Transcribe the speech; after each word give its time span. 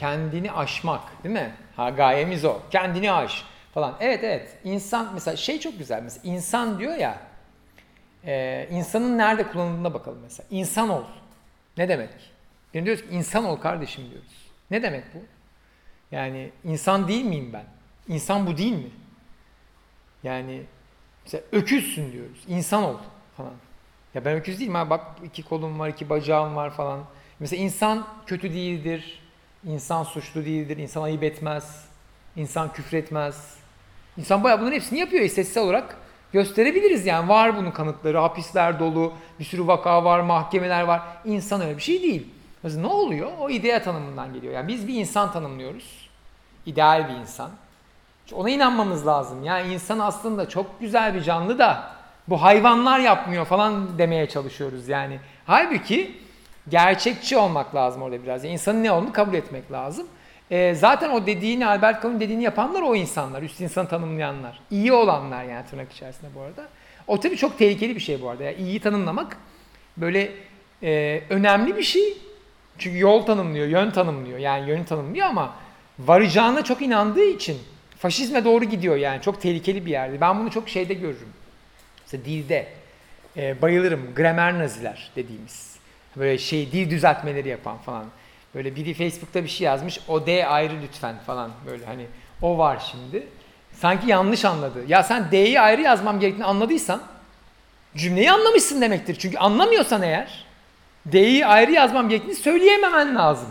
kendini 0.00 0.52
aşmak 0.52 1.24
değil 1.24 1.34
mi? 1.34 1.54
Ha 1.76 1.90
gayemiz 1.90 2.44
o. 2.44 2.60
Kendini 2.70 3.12
aş 3.12 3.44
falan. 3.74 3.96
Evet 4.00 4.24
evet. 4.24 4.58
İnsan 4.64 5.10
mesela 5.14 5.36
şey 5.36 5.60
çok 5.60 5.78
güzel 5.78 6.02
mesela 6.02 6.20
insan 6.24 6.78
diyor 6.78 6.94
ya 6.94 7.18
e, 8.24 8.66
insanın 8.70 9.18
nerede 9.18 9.48
kullanıldığına 9.48 9.94
bakalım 9.94 10.18
mesela. 10.22 10.46
İnsan 10.50 10.88
ol. 10.88 11.04
Ne 11.76 11.88
demek? 11.88 12.10
Yani 12.74 12.86
diyoruz 12.86 13.02
ki 13.02 13.08
insan 13.10 13.44
ol 13.44 13.56
kardeşim 13.56 14.10
diyoruz. 14.10 14.50
Ne 14.70 14.82
demek 14.82 15.04
bu? 15.14 15.18
Yani 16.10 16.50
insan 16.64 17.08
değil 17.08 17.24
miyim 17.24 17.52
ben? 17.52 17.64
İnsan 18.08 18.46
bu 18.46 18.56
değil 18.56 18.72
mi? 18.72 18.90
Yani 20.22 20.62
mesela 21.24 21.44
öküzsün 21.52 22.12
diyoruz. 22.12 22.44
İnsan 22.48 22.82
ol 22.82 22.96
falan. 23.36 23.54
Ya 24.14 24.24
ben 24.24 24.36
öküz 24.36 24.60
değilim 24.60 24.74
ha 24.74 24.90
bak 24.90 25.06
iki 25.24 25.42
kolum 25.42 25.78
var, 25.78 25.88
iki 25.88 26.10
bacağım 26.10 26.56
var 26.56 26.70
falan. 26.70 27.04
Mesela 27.40 27.62
insan 27.62 28.06
kötü 28.26 28.54
değildir. 28.54 29.20
İnsan 29.66 30.04
suçlu 30.04 30.44
değildir. 30.44 30.76
İnsan 30.76 31.02
ayıp 31.02 31.22
etmez. 31.22 31.84
İnsan 32.36 32.72
küfretmez. 32.72 33.54
İnsan 34.16 34.44
bayağı 34.44 34.60
bunların 34.60 34.74
hepsini 34.74 34.98
yapıyor 34.98 35.24
istatistiksel 35.24 35.64
olarak. 35.64 35.96
Gösterebiliriz 36.32 37.06
yani. 37.06 37.28
Var 37.28 37.56
bunun 37.56 37.70
kanıtları. 37.70 38.18
Hapisler 38.18 38.78
dolu. 38.80 39.12
Bir 39.38 39.44
sürü 39.44 39.66
vaka 39.66 40.04
var. 40.04 40.20
Mahkemeler 40.20 40.82
var. 40.82 41.02
İnsan 41.24 41.60
öyle 41.60 41.76
bir 41.76 41.82
şey 41.82 42.02
değil. 42.02 42.26
Mesela 42.62 42.82
ne 42.82 42.88
oluyor? 42.92 43.30
O 43.40 43.50
idea 43.50 43.82
tanımından 43.82 44.34
geliyor. 44.34 44.54
Yani 44.54 44.68
biz 44.68 44.88
bir 44.88 44.94
insan 44.94 45.32
tanımlıyoruz. 45.32 46.08
İdeal 46.66 47.08
bir 47.08 47.14
insan. 47.14 47.50
Ona 48.32 48.50
inanmamız 48.50 49.06
lazım. 49.06 49.44
Yani 49.44 49.72
insan 49.72 49.98
aslında 49.98 50.48
çok 50.48 50.80
güzel 50.80 51.14
bir 51.14 51.20
canlı 51.20 51.58
da 51.58 51.90
bu 52.28 52.42
hayvanlar 52.42 52.98
yapmıyor 52.98 53.44
falan 53.44 53.98
demeye 53.98 54.28
çalışıyoruz 54.28 54.88
yani. 54.88 55.20
Halbuki 55.46 56.18
gerçekçi 56.68 57.36
olmak 57.36 57.74
lazım 57.74 58.02
orada 58.02 58.22
biraz. 58.22 58.44
Yani 58.44 58.52
insanın 58.52 58.84
ne 58.84 58.92
olduğunu 58.92 59.12
kabul 59.12 59.34
etmek 59.34 59.72
lazım. 59.72 60.06
E, 60.50 60.74
zaten 60.74 61.10
o 61.10 61.26
dediğini 61.26 61.66
Albert 61.66 62.02
Camus'un 62.02 62.20
dediğini 62.20 62.42
yapanlar 62.42 62.82
o 62.82 62.96
insanlar. 62.96 63.42
Üst 63.42 63.60
insanı 63.60 63.88
tanımlayanlar. 63.88 64.60
İyi 64.70 64.92
olanlar 64.92 65.44
yani 65.44 65.66
tırnak 65.66 65.92
içerisinde 65.92 66.30
bu 66.34 66.40
arada. 66.40 66.68
O 67.06 67.20
tabii 67.20 67.36
çok 67.36 67.58
tehlikeli 67.58 67.94
bir 67.94 68.00
şey 68.00 68.22
bu 68.22 68.30
arada. 68.30 68.44
Yani 68.44 68.56
iyiyi 68.56 68.80
tanımlamak 68.80 69.36
böyle 69.96 70.30
e, 70.82 71.22
önemli 71.30 71.76
bir 71.76 71.82
şey. 71.82 72.18
Çünkü 72.78 72.98
yol 72.98 73.26
tanımlıyor, 73.26 73.66
yön 73.66 73.90
tanımlıyor. 73.90 74.38
Yani 74.38 74.70
yönü 74.70 74.84
tanımlıyor 74.84 75.26
ama 75.26 75.54
varacağına 75.98 76.64
çok 76.64 76.82
inandığı 76.82 77.24
için 77.24 77.58
faşizme 77.98 78.44
doğru 78.44 78.64
gidiyor 78.64 78.96
yani. 78.96 79.22
Çok 79.22 79.40
tehlikeli 79.40 79.86
bir 79.86 79.90
yerde. 79.90 80.20
Ben 80.20 80.40
bunu 80.40 80.50
çok 80.50 80.68
şeyde 80.68 80.94
görürüm. 80.94 81.28
Mesela 82.02 82.24
dilde 82.24 82.68
e, 83.36 83.62
bayılırım. 83.62 84.14
Gramer 84.16 84.58
naziler 84.58 85.10
dediğimiz. 85.16 85.79
Böyle 86.16 86.38
şey 86.38 86.72
dil 86.72 86.90
düzeltmeleri 86.90 87.48
yapan 87.48 87.78
falan. 87.78 88.04
Böyle 88.54 88.76
biri 88.76 88.94
Facebook'ta 88.94 89.44
bir 89.44 89.48
şey 89.48 89.64
yazmış. 89.64 90.00
O 90.08 90.26
D 90.26 90.46
ayrı 90.46 90.72
lütfen 90.82 91.14
falan. 91.26 91.50
Böyle 91.66 91.86
hani 91.86 92.06
o 92.42 92.58
var 92.58 92.82
şimdi. 92.90 93.26
Sanki 93.72 94.06
yanlış 94.10 94.44
anladı. 94.44 94.84
Ya 94.88 95.02
sen 95.02 95.30
D'yi 95.30 95.60
ayrı 95.60 95.82
yazmam 95.82 96.20
gerektiğini 96.20 96.46
anladıysan 96.46 97.02
cümleyi 97.96 98.30
anlamışsın 98.30 98.80
demektir. 98.80 99.16
Çünkü 99.18 99.38
anlamıyorsan 99.38 100.02
eğer 100.02 100.44
D'yi 101.12 101.46
ayrı 101.46 101.72
yazmam 101.72 102.08
gerektiğini 102.08 102.34
söyleyememen 102.34 103.16
lazım. 103.16 103.48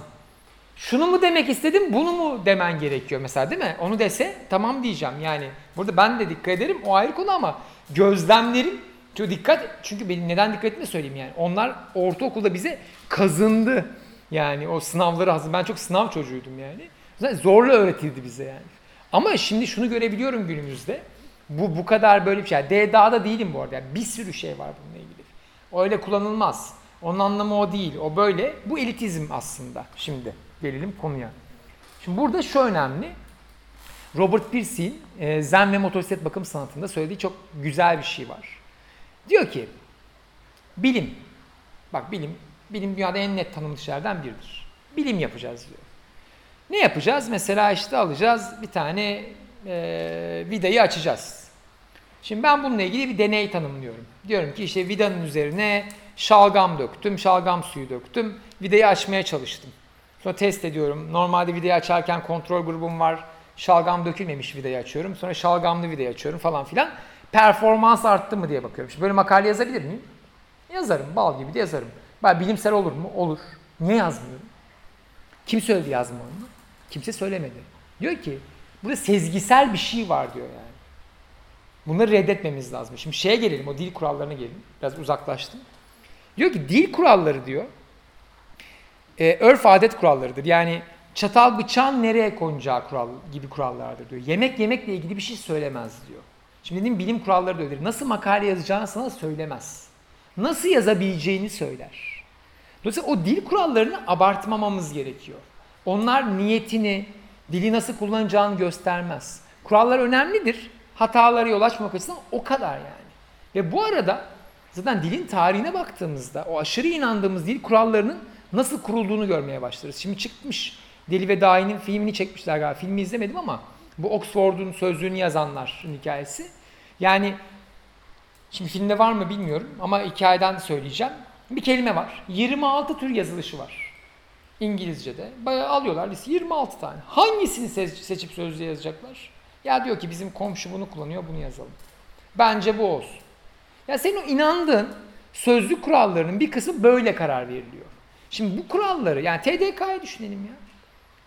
Şunu 0.75 1.07
mu 1.07 1.21
demek 1.21 1.49
istedim, 1.49 1.93
bunu 1.93 2.11
mu 2.11 2.45
demen 2.45 2.80
gerekiyor 2.80 3.21
mesela 3.21 3.49
değil 3.49 3.61
mi? 3.61 3.75
Onu 3.80 3.99
dese 3.99 4.35
tamam 4.49 4.83
diyeceğim. 4.83 5.15
Yani 5.21 5.49
burada 5.77 5.97
ben 5.97 6.19
de 6.19 6.30
dikkat 6.30 6.47
ederim 6.47 6.77
o 6.85 6.95
ayrı 6.95 7.15
konu 7.15 7.31
ama 7.31 7.59
gözlemlerim 7.89 8.81
çok 9.15 9.29
dikkat 9.29 9.65
çünkü 9.83 10.09
benim 10.09 10.27
neden 10.27 10.53
dikkat 10.53 10.65
etme 10.65 10.85
söyleyeyim 10.85 11.15
yani. 11.15 11.31
Onlar 11.38 11.75
ortaokulda 11.95 12.53
bize 12.53 12.77
kazındı. 13.09 13.85
Yani 14.31 14.67
o 14.67 14.79
sınavları 14.79 15.31
hazır. 15.31 15.53
Ben 15.53 15.63
çok 15.63 15.79
sınav 15.79 16.09
çocuğuydum 16.09 16.59
yani. 16.59 16.89
Zorla 17.35 17.73
öğretildi 17.73 18.23
bize 18.23 18.43
yani. 18.43 18.65
Ama 19.13 19.37
şimdi 19.37 19.67
şunu 19.67 19.89
görebiliyorum 19.89 20.47
günümüzde. 20.47 21.02
Bu 21.49 21.77
bu 21.77 21.85
kadar 21.85 22.25
böyle 22.25 22.43
bir 22.43 22.47
şey. 22.47 22.69
D 22.69 22.93
dağda 22.93 23.25
değilim 23.25 23.53
bu 23.53 23.61
arada. 23.61 23.75
Yani 23.75 23.95
bir 23.95 24.02
sürü 24.02 24.33
şey 24.33 24.59
var 24.59 24.69
bununla 24.83 24.98
ilgili. 24.98 25.23
Öyle 25.73 26.02
kullanılmaz. 26.02 26.73
Onun 27.02 27.19
anlamı 27.19 27.59
o 27.59 27.71
değil. 27.71 27.95
O 27.98 28.15
böyle. 28.15 28.53
Bu 28.65 28.80
elitizm 28.80 29.31
aslında. 29.31 29.86
Şimdi 29.95 30.33
gelelim 30.61 30.95
konuya. 31.02 31.30
Şimdi 32.05 32.17
burada 32.17 32.42
şu 32.42 32.59
önemli. 32.59 33.09
Robert 34.17 34.52
Pierce'in 34.52 35.02
e, 35.19 35.42
Zen 35.42 35.73
ve 35.73 35.77
motosiklet 35.77 36.25
bakım 36.25 36.45
sanatında 36.45 36.87
söylediği 36.87 37.19
çok 37.19 37.33
güzel 37.64 37.98
bir 37.98 38.03
şey 38.03 38.30
var. 38.30 38.58
Diyor 39.30 39.52
ki 39.52 39.69
bilim, 40.77 41.15
bak 41.93 42.11
bilim, 42.11 42.35
bilim 42.69 42.95
dünyada 42.95 43.17
en 43.17 43.37
net 43.37 43.55
tanımlı 43.55 43.77
şeylerden 43.77 44.23
biridir. 44.23 44.67
Bilim 44.97 45.19
yapacağız 45.19 45.65
diyor. 45.69 45.80
Ne 46.69 46.77
yapacağız? 46.77 47.30
Mesela 47.30 47.71
işte 47.71 47.97
alacağız 47.97 48.55
bir 48.61 48.67
tane 48.67 49.23
e, 49.65 50.43
vidayı 50.49 50.81
açacağız. 50.81 51.49
Şimdi 52.23 52.43
ben 52.43 52.63
bununla 52.63 52.81
ilgili 52.81 53.09
bir 53.09 53.17
deney 53.17 53.52
tanımlıyorum. 53.52 54.05
Diyorum 54.27 54.53
ki 54.53 54.63
işte 54.63 54.87
vidanın 54.87 55.21
üzerine 55.21 55.89
şalgam 56.15 56.80
döktüm, 56.80 57.19
şalgam 57.19 57.63
suyu 57.63 57.89
döktüm, 57.89 58.39
vidayı 58.61 58.87
açmaya 58.87 59.23
çalıştım. 59.23 59.69
Sonra 60.23 60.36
test 60.36 60.65
ediyorum. 60.65 61.13
Normalde 61.13 61.55
vidayı 61.55 61.73
açarken 61.73 62.23
kontrol 62.23 62.65
grubum 62.65 62.99
var. 62.99 63.23
Şalgam 63.57 64.05
dökülmemiş 64.05 64.55
vidayı 64.55 64.77
açıyorum. 64.77 65.15
Sonra 65.15 65.33
şalgamlı 65.33 65.89
vidayı 65.89 66.09
açıyorum 66.09 66.39
falan 66.39 66.65
filan. 66.65 66.89
Performans 67.32 68.06
arttı 68.06 68.38
mı 68.38 68.50
diye 68.50 68.64
bakıyorum. 68.64 68.92
Şimdi 68.92 69.02
böyle 69.02 69.14
makale 69.14 69.48
yazabilir 69.48 69.82
miyim? 69.82 70.02
Yazarım. 70.73 71.16
Bal 71.16 71.40
gibi 71.40 71.54
de 71.54 71.60
yazarım. 71.60 71.88
Ben 72.23 72.40
bilimsel 72.40 72.73
olur 72.73 72.92
mu? 72.92 73.12
Olur. 73.16 73.40
Niye 73.80 73.95
yazmıyorum? 73.95 74.45
Kim 75.45 75.62
söyledi 75.62 75.90
yazmamı? 75.90 76.23
Kimse 76.90 77.12
söylemedi. 77.12 77.60
Diyor 78.02 78.16
ki 78.16 78.40
burada 78.84 78.95
sezgisel 78.95 79.73
bir 79.73 79.78
şey 79.78 80.10
var 80.10 80.34
diyor 80.34 80.45
yani. 80.45 80.70
Bunları 81.88 82.12
reddetmemiz 82.12 82.73
lazım. 82.73 82.98
Şimdi 82.98 83.16
şeye 83.16 83.36
gelelim, 83.36 83.67
o 83.67 83.78
dil 83.78 83.94
kurallarına 83.94 84.34
gelelim. 84.34 84.61
Biraz 84.82 85.00
uzaklaştım. 85.00 85.60
Diyor 86.38 86.52
ki 86.52 86.70
dil 86.70 86.92
kuralları 86.92 87.46
diyor, 87.46 87.66
e, 89.20 89.38
örf 89.40 89.66
adet 89.66 89.98
kurallarıdır. 89.98 90.46
Yani 90.46 90.82
çatal 91.16 91.58
bıçağın 91.60 92.04
nereye 92.04 92.36
konacağı 92.36 92.90
kural 92.90 93.10
gibi 93.34 93.50
kurallardır 93.50 94.10
diyor. 94.10 94.22
Yemek 94.22 94.60
yemekle 94.60 94.94
ilgili 94.94 95.17
bir 95.17 95.22
şey 95.22 95.36
söylemez 95.38 96.08
diyor. 96.08 96.22
Şimdi 96.64 96.81
dediğim 96.81 96.99
bilim 96.99 97.20
kuralları 97.20 97.58
da 97.58 97.61
öyledir. 97.61 97.83
Nasıl 97.83 98.05
makale 98.08 98.45
yazacağını 98.45 98.87
sana 98.87 99.09
söylemez. 99.09 99.87
Nasıl 100.37 100.70
yazabileceğini 100.70 101.49
söyler. 101.49 102.23
Dolayısıyla 102.83 103.09
o 103.09 103.25
dil 103.25 103.45
kurallarını 103.45 103.99
abartmamamız 104.08 104.93
gerekiyor. 104.93 105.37
Onlar 105.86 106.37
niyetini, 106.37 107.05
dili 107.52 107.71
nasıl 107.71 107.98
kullanacağını 107.98 108.58
göstermez. 108.58 109.42
Kurallar 109.64 109.99
önemlidir. 109.99 110.71
Hatalara 110.95 111.49
yol 111.49 111.61
açmak 111.61 111.95
açısından 111.95 112.21
o 112.31 112.43
kadar 112.43 112.73
yani. 112.73 113.09
Ve 113.55 113.71
bu 113.71 113.83
arada 113.83 114.25
zaten 114.71 115.03
dilin 115.03 115.27
tarihine 115.27 115.73
baktığımızda 115.73 116.45
o 116.49 116.59
aşırı 116.59 116.87
inandığımız 116.87 117.48
dil 117.48 117.61
kurallarının 117.61 118.19
nasıl 118.53 118.81
kurulduğunu 118.81 119.27
görmeye 119.27 119.61
başlarız. 119.61 119.95
Şimdi 119.95 120.17
çıkmış 120.17 120.80
Deli 121.11 121.27
ve 121.27 121.42
Dahi'nin 121.42 121.77
filmini 121.77 122.14
çekmişler 122.14 122.58
galiba. 122.58 122.80
Filmi 122.80 123.02
izlemedim 123.02 123.37
ama 123.37 123.61
bu 123.99 124.14
Oxford'un 124.15 124.71
sözlüğünü 124.71 125.17
yazanların 125.17 125.98
hikayesi. 125.99 126.48
Yani 126.99 127.36
şimdi 128.51 128.69
filmde 128.69 129.00
var 129.00 129.12
mı 129.12 129.30
bilmiyorum 129.30 129.69
ama 129.81 130.01
hikayeden 130.01 130.57
söyleyeceğim. 130.57 131.13
Bir 131.50 131.62
kelime 131.62 131.95
var. 131.95 132.24
26 132.27 132.98
tür 132.98 133.10
yazılışı 133.10 133.60
var. 133.60 133.94
İngilizce'de. 134.60 135.30
Bayağı 135.45 135.68
alıyorlar 135.68 136.07
liste 136.07 136.31
26 136.31 136.80
tane. 136.80 137.00
Hangisini 137.07 137.88
seçip 137.88 138.31
sözlüğe 138.31 138.65
yazacaklar? 138.65 139.30
Ya 139.63 139.86
diyor 139.86 140.00
ki 140.00 140.10
bizim 140.10 140.31
komşu 140.31 140.71
bunu 140.71 140.89
kullanıyor 140.89 141.24
bunu 141.30 141.38
yazalım. 141.39 141.71
Bence 142.36 142.77
bu 142.77 142.83
olsun. 142.88 143.19
Ya 143.88 143.98
senin 143.98 144.18
o 144.18 144.24
inandığın 144.24 144.89
sözlük 145.33 145.83
kurallarının 145.83 146.39
bir 146.39 146.51
kısmı 146.51 146.83
böyle 146.83 147.16
karar 147.16 147.48
veriliyor. 147.48 147.86
Şimdi 148.30 148.57
bu 148.57 148.68
kuralları 148.68 149.21
yani 149.21 149.42
TDK'yı 149.42 150.01
düşünelim 150.01 150.45
ya. 150.45 150.54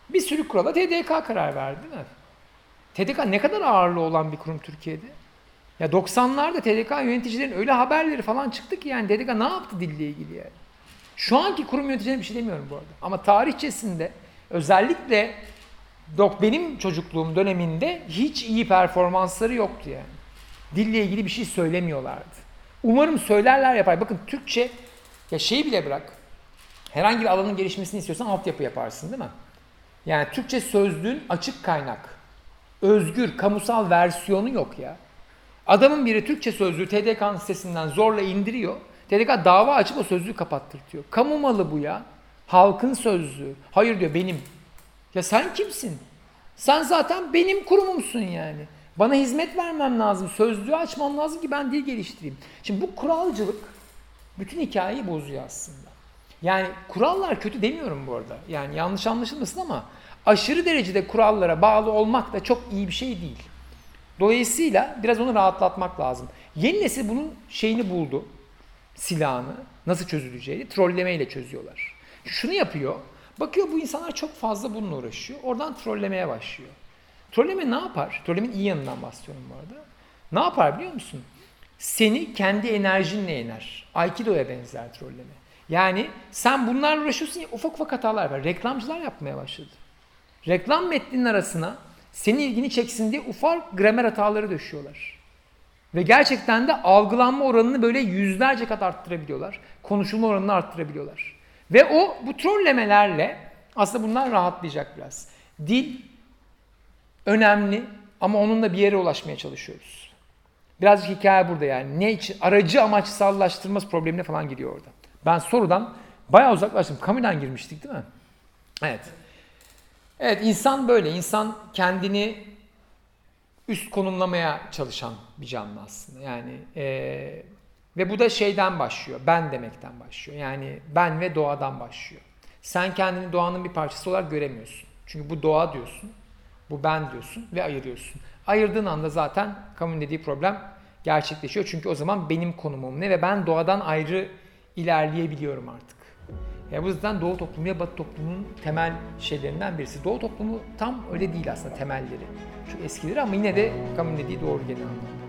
Bir 0.08 0.20
sürü 0.20 0.48
kurala 0.48 0.72
TDK 0.72 1.08
karar 1.26 1.54
verdi 1.54 1.82
değil 1.82 1.94
mi? 1.94 2.04
TDK 2.94 3.26
ne 3.26 3.38
kadar 3.38 3.60
ağırlığı 3.60 4.00
olan 4.00 4.32
bir 4.32 4.36
kurum 4.36 4.58
Türkiye'de? 4.58 5.06
Ya 5.80 5.86
90'larda 5.86 6.60
TDK 6.60 6.90
yöneticilerin 6.90 7.52
öyle 7.52 7.72
haberleri 7.72 8.22
falan 8.22 8.50
çıktı 8.50 8.80
ki 8.80 8.88
yani 8.88 9.06
TDK 9.06 9.34
ne 9.34 9.44
yaptı 9.44 9.80
dille 9.80 10.04
ilgili 10.04 10.34
yani? 10.34 10.50
Şu 11.16 11.38
anki 11.38 11.66
kurum 11.66 11.84
yöneticilerine 11.84 12.20
bir 12.20 12.26
şey 12.26 12.36
demiyorum 12.36 12.66
bu 12.70 12.74
arada. 12.74 12.86
Ama 13.02 13.22
tarihçesinde 13.22 14.12
özellikle 14.50 15.34
dok 16.18 16.42
benim 16.42 16.78
çocukluğum 16.78 17.36
döneminde 17.36 18.02
hiç 18.08 18.42
iyi 18.42 18.68
performansları 18.68 19.54
yoktu 19.54 19.90
yani. 19.90 20.04
Dille 20.76 21.04
ilgili 21.04 21.24
bir 21.24 21.30
şey 21.30 21.44
söylemiyorlardı. 21.44 22.42
Umarım 22.82 23.18
söylerler 23.18 23.74
yapar. 23.74 24.00
Bakın 24.00 24.18
Türkçe 24.26 24.70
ya 25.30 25.38
şeyi 25.38 25.66
bile 25.66 25.86
bırak. 25.86 26.12
Herhangi 26.90 27.20
bir 27.20 27.26
alanın 27.26 27.56
gelişmesini 27.56 27.98
istiyorsan 27.98 28.26
altyapı 28.26 28.62
yaparsın 28.62 29.10
değil 29.10 29.22
mi? 29.22 29.28
Yani 30.06 30.26
Türkçe 30.32 30.60
sözlüğün 30.60 31.24
açık 31.28 31.64
kaynak, 31.64 32.18
özgür, 32.82 33.36
kamusal 33.36 33.90
versiyonu 33.90 34.48
yok 34.48 34.78
ya. 34.78 34.96
Adamın 35.66 36.06
biri 36.06 36.24
Türkçe 36.24 36.52
sözlüğü 36.52 36.88
TDK'nın 36.88 37.36
sitesinden 37.36 37.88
zorla 37.88 38.20
indiriyor. 38.20 38.76
TDK 39.08 39.44
dava 39.44 39.74
açıp 39.74 39.98
o 39.98 40.02
sözlüğü 40.02 40.36
kapattırtıyor. 40.36 41.04
Kamu 41.10 41.38
malı 41.38 41.70
bu 41.70 41.78
ya. 41.78 42.02
Halkın 42.46 42.94
sözlüğü. 42.94 43.54
Hayır 43.72 44.00
diyor 44.00 44.14
benim. 44.14 44.40
Ya 45.14 45.22
sen 45.22 45.54
kimsin? 45.54 45.98
Sen 46.56 46.82
zaten 46.82 47.32
benim 47.32 47.64
kurumumsun 47.64 48.20
yani. 48.20 48.66
Bana 48.96 49.14
hizmet 49.14 49.56
vermem 49.56 50.00
lazım. 50.00 50.28
Sözlüğü 50.28 50.76
açmam 50.76 51.18
lazım 51.18 51.40
ki 51.40 51.50
ben 51.50 51.72
dil 51.72 51.84
geliştireyim. 51.84 52.38
Şimdi 52.62 52.80
bu 52.80 52.94
kuralcılık 52.94 53.64
bütün 54.38 54.60
hikayeyi 54.60 55.06
bozuyor 55.06 55.42
aslında. 55.46 55.88
Yani 56.42 56.66
kurallar 56.88 57.40
kötü 57.40 57.62
demiyorum 57.62 58.06
bu 58.06 58.14
arada. 58.14 58.36
Yani 58.48 58.76
yanlış 58.76 59.06
anlaşılmasın 59.06 59.60
ama 59.60 59.84
aşırı 60.26 60.64
derecede 60.64 61.06
kurallara 61.06 61.62
bağlı 61.62 61.92
olmak 61.92 62.32
da 62.32 62.44
çok 62.44 62.62
iyi 62.72 62.88
bir 62.88 62.92
şey 62.92 63.20
değil. 63.20 63.42
Dolayısıyla 64.20 64.98
biraz 65.02 65.20
onu 65.20 65.34
rahatlatmak 65.34 66.00
lazım. 66.00 66.28
Yeni 66.56 66.80
nesil 66.80 67.08
bunun 67.08 67.34
şeyini 67.48 67.90
buldu. 67.90 68.24
Silahını. 68.94 69.54
Nasıl 69.86 70.06
çözüleceğini 70.06 70.68
trollemeyle 70.68 71.28
çözüyorlar. 71.28 71.94
Şunu 72.24 72.52
yapıyor. 72.52 72.94
Bakıyor 73.40 73.68
bu 73.72 73.78
insanlar 73.78 74.14
çok 74.14 74.34
fazla 74.34 74.74
bununla 74.74 74.96
uğraşıyor. 74.96 75.40
Oradan 75.42 75.76
trollemeye 75.76 76.28
başlıyor. 76.28 76.70
Trolleme 77.32 77.70
ne 77.70 77.74
yapar? 77.74 78.22
Trollemenin 78.26 78.52
iyi 78.52 78.64
yanından 78.64 79.02
bahsediyorum 79.02 79.42
bu 79.50 79.54
arada. 79.54 79.84
Ne 80.32 80.40
yapar 80.40 80.78
biliyor 80.78 80.92
musun? 80.92 81.22
Seni 81.78 82.34
kendi 82.34 82.68
enerjinle 82.68 83.32
yener. 83.32 83.88
Aikido'ya 83.94 84.48
benzer 84.48 84.92
trolleme. 84.94 85.32
Yani 85.68 86.10
sen 86.30 86.66
bunlarla 86.66 87.02
uğraşıyorsun 87.02 87.40
ya 87.40 87.46
ufak 87.52 87.72
ufak 87.72 87.92
hatalar 87.92 88.30
var. 88.30 88.44
Reklamcılar 88.44 89.00
yapmaya 89.00 89.36
başladı. 89.36 89.70
Reklam 90.48 90.88
metninin 90.88 91.24
arasına 91.24 91.76
senin 92.12 92.38
ilgini 92.38 92.70
çeksin 92.70 93.12
diye 93.12 93.20
ufak 93.20 93.78
gramer 93.78 94.04
hataları 94.04 94.50
döşüyorlar. 94.50 95.18
Ve 95.94 96.02
gerçekten 96.02 96.68
de 96.68 96.82
algılanma 96.82 97.44
oranını 97.44 97.82
böyle 97.82 97.98
yüzlerce 97.98 98.66
kat 98.66 98.82
arttırabiliyorlar. 98.82 99.60
Konuşulma 99.82 100.26
oranını 100.26 100.52
arttırabiliyorlar. 100.52 101.36
Ve 101.70 101.84
o 101.84 102.16
bu 102.26 102.36
trollemelerle 102.36 103.36
aslında 103.76 104.08
bunlar 104.08 104.30
rahatlayacak 104.30 104.96
biraz. 104.96 105.28
Dil 105.66 106.00
önemli 107.26 107.84
ama 108.20 108.38
onunla 108.38 108.72
bir 108.72 108.78
yere 108.78 108.96
ulaşmaya 108.96 109.36
çalışıyoruz. 109.36 110.12
Birazcık 110.80 111.18
hikaye 111.18 111.48
burada 111.48 111.64
yani. 111.64 112.00
Ne 112.00 112.12
için? 112.12 112.36
Aracı 112.40 112.82
amaçsallaştırması 112.82 113.88
problemine 113.88 114.22
falan 114.22 114.48
giriyor 114.48 114.72
orada. 114.72 114.88
Ben 115.26 115.38
sorudan 115.38 115.94
bayağı 116.28 116.52
uzaklaştım. 116.52 116.98
Kamudan 117.00 117.40
girmiştik 117.40 117.84
değil 117.84 117.94
mi? 117.94 118.02
Evet. 118.82 119.00
Evet 120.22 120.38
insan 120.42 120.88
böyle. 120.88 121.10
İnsan 121.10 121.56
kendini 121.72 122.44
üst 123.68 123.90
konumlamaya 123.90 124.60
çalışan 124.70 125.14
bir 125.38 125.46
canlı 125.46 125.80
aslında. 125.80 126.20
Yani 126.20 126.52
e, 126.76 127.42
ve 127.96 128.10
bu 128.10 128.18
da 128.18 128.28
şeyden 128.28 128.78
başlıyor. 128.78 129.20
Ben 129.26 129.52
demekten 129.52 130.00
başlıyor. 130.00 130.38
Yani 130.38 130.78
ben 130.94 131.20
ve 131.20 131.34
doğadan 131.34 131.80
başlıyor. 131.80 132.22
Sen 132.62 132.94
kendini 132.94 133.32
doğanın 133.32 133.64
bir 133.64 133.72
parçası 133.72 134.10
olarak 134.10 134.30
göremiyorsun. 134.30 134.88
Çünkü 135.06 135.30
bu 135.30 135.42
doğa 135.42 135.72
diyorsun. 135.72 136.12
Bu 136.70 136.84
ben 136.84 137.10
diyorsun 137.10 137.46
ve 137.52 137.64
ayırıyorsun. 137.64 138.20
Ayırdığın 138.46 138.86
anda 138.86 139.08
zaten 139.08 139.54
kamunun 139.76 140.00
dediği 140.00 140.22
problem 140.22 140.72
gerçekleşiyor. 141.04 141.66
Çünkü 141.70 141.88
o 141.88 141.94
zaman 141.94 142.30
benim 142.30 142.52
konumum 142.52 143.00
ne 143.00 143.10
ve 143.10 143.22
ben 143.22 143.46
doğadan 143.46 143.80
ayrı 143.80 144.28
ilerleyebiliyorum 144.76 145.68
artık. 145.68 146.01
Ya 146.72 146.82
bu 146.82 146.88
yüzden 146.88 147.20
Doğu 147.20 147.36
toplumu 147.36 147.68
ya 147.68 147.80
Batı 147.80 147.96
toplumunun 147.96 148.46
temel 148.64 148.92
şeylerinden 149.18 149.78
birisi. 149.78 150.04
Doğu 150.04 150.18
toplumu 150.18 150.58
tam 150.78 151.04
öyle 151.12 151.32
değil 151.32 151.52
aslında 151.52 151.74
temelleri. 151.74 152.26
Çok 152.72 152.84
eskileri 152.84 153.20
ama 153.20 153.34
yine 153.34 153.56
de 153.56 153.72
kamunun 153.96 154.18
dediği 154.18 154.40
doğru 154.40 154.60
genel 154.68 154.82
anlamda. 154.82 155.21